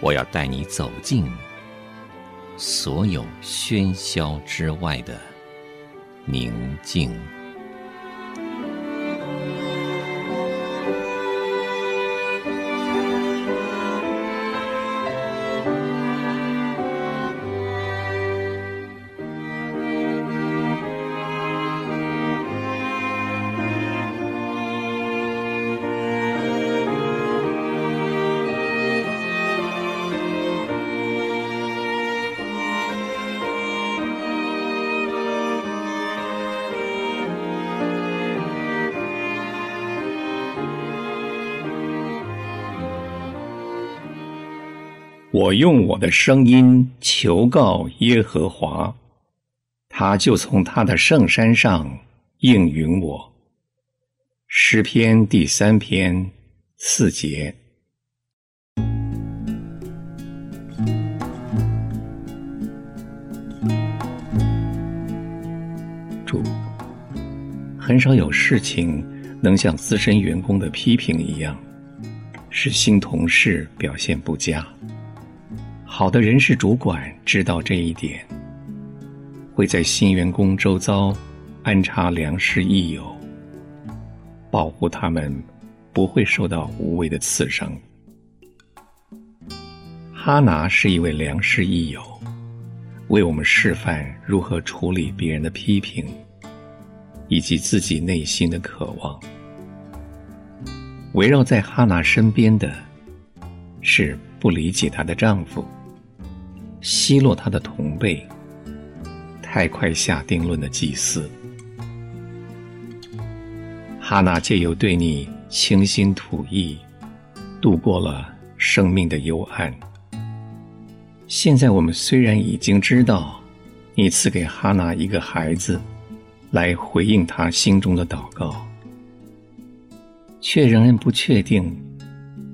[0.00, 1.30] 我要带你走进
[2.56, 5.18] 所有喧嚣之外的
[6.24, 7.39] 宁静。
[45.32, 48.92] 我用我的声音求告耶和华，
[49.88, 51.88] 他就从他的圣山上
[52.38, 53.32] 应允我。
[54.48, 56.28] 诗篇第三篇
[56.78, 57.54] 四节。
[66.26, 66.42] 主，
[67.78, 69.04] 很少有事情
[69.40, 71.56] 能像资深员工的批评一样，
[72.50, 74.66] 使新同事表现不佳。
[76.00, 78.26] 好的人事主管知道这一点，
[79.54, 81.14] 会在新员工周遭
[81.62, 83.14] 安插良师益友，
[84.50, 85.30] 保护他们
[85.92, 87.70] 不会受到无谓的刺伤。
[90.10, 92.00] 哈拿是一位良师益友，
[93.08, 96.06] 为我们示范如何处理别人的批评，
[97.28, 99.20] 以及自己内心的渴望。
[101.12, 102.74] 围绕在哈拿身边的，
[103.82, 105.62] 是不理解她的丈夫。
[106.80, 108.26] 奚落他的同辈，
[109.42, 111.28] 太快下定论的祭司，
[114.00, 116.78] 哈娜借由对你倾心吐意，
[117.60, 119.74] 度过了生命的幽暗。
[121.26, 123.40] 现在我们虽然已经知道，
[123.94, 125.80] 你赐给哈娜一个孩子，
[126.50, 128.66] 来回应他心中的祷告，
[130.40, 131.76] 却仍然不确定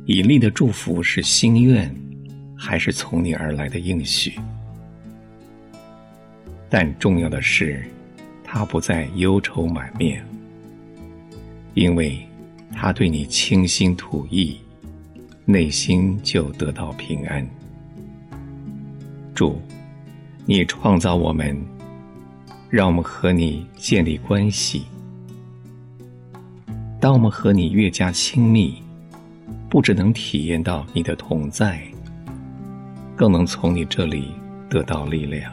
[0.04, 1.94] 以利的祝福是心愿。
[2.56, 4.39] 还是从你而来的应许，
[6.69, 7.84] 但重要的是，
[8.43, 10.25] 他不再忧愁满面，
[11.75, 12.19] 因为
[12.72, 14.56] 他对你倾心吐意，
[15.44, 17.47] 内心就得到平安。
[19.34, 19.61] 主，
[20.47, 21.56] 你创造我们，
[22.71, 24.87] 让我们和你建立关系。
[26.99, 28.83] 当我们和你越加亲密，
[29.69, 31.81] 不只能体验到你的同在。
[33.16, 34.31] 更能从你这里
[34.69, 35.50] 得到力量。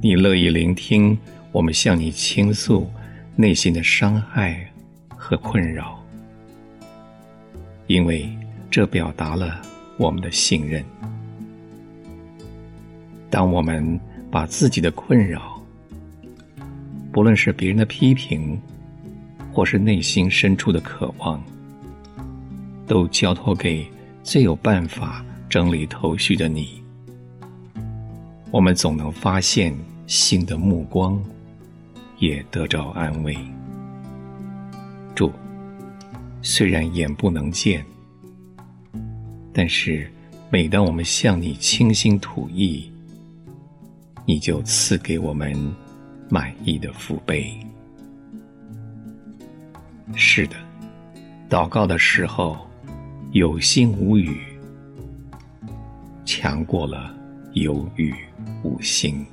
[0.00, 1.18] 你乐意聆听
[1.50, 2.88] 我们向你倾诉
[3.34, 4.64] 内心的伤害
[5.08, 6.00] 和困扰，
[7.88, 8.28] 因为
[8.70, 9.60] 这表达了
[9.96, 10.84] 我们的信任。
[13.28, 13.98] 当我们
[14.30, 15.60] 把自己的困扰，
[17.10, 18.56] 不论是别人的批评，
[19.52, 21.42] 或是内心深处的渴望，
[22.86, 23.84] 都交托给。
[24.22, 26.82] 最有办法整理头绪的你，
[28.50, 29.74] 我们总能发现
[30.06, 31.18] 新的目光，
[32.18, 33.34] 也得着安慰。
[35.14, 35.32] 主，
[36.42, 37.82] 虽然眼不能见，
[39.52, 40.10] 但是
[40.50, 42.92] 每当我们向你倾心吐意，
[44.26, 45.56] 你就赐给我们
[46.28, 47.58] 满意的福杯。
[50.14, 50.56] 是的，
[51.48, 52.67] 祷告的时候。
[53.32, 54.40] 有心无语，
[56.24, 57.14] 强过了
[57.52, 58.14] 有语
[58.62, 59.24] 无心。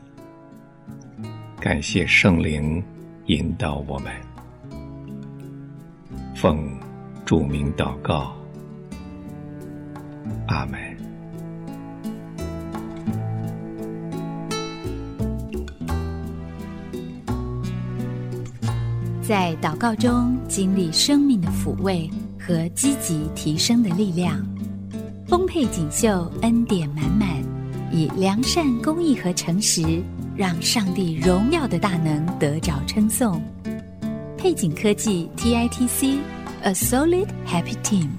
[1.62, 2.84] 感谢圣灵
[3.28, 4.12] 引导我们，
[6.36, 6.78] 奉
[7.26, 8.36] 著名祷告，
[10.48, 10.78] 阿门。
[19.22, 22.08] 在祷告中经历生命的抚慰
[22.48, 24.46] 和积极提升的力量，
[25.28, 27.44] 丰沛锦绣，恩典满满，
[27.92, 29.82] 以良善、公益和诚实，
[30.36, 33.42] 让上帝荣耀的大能得着称颂。
[34.38, 38.10] 配景科技 TITC，A Solid Happy Team。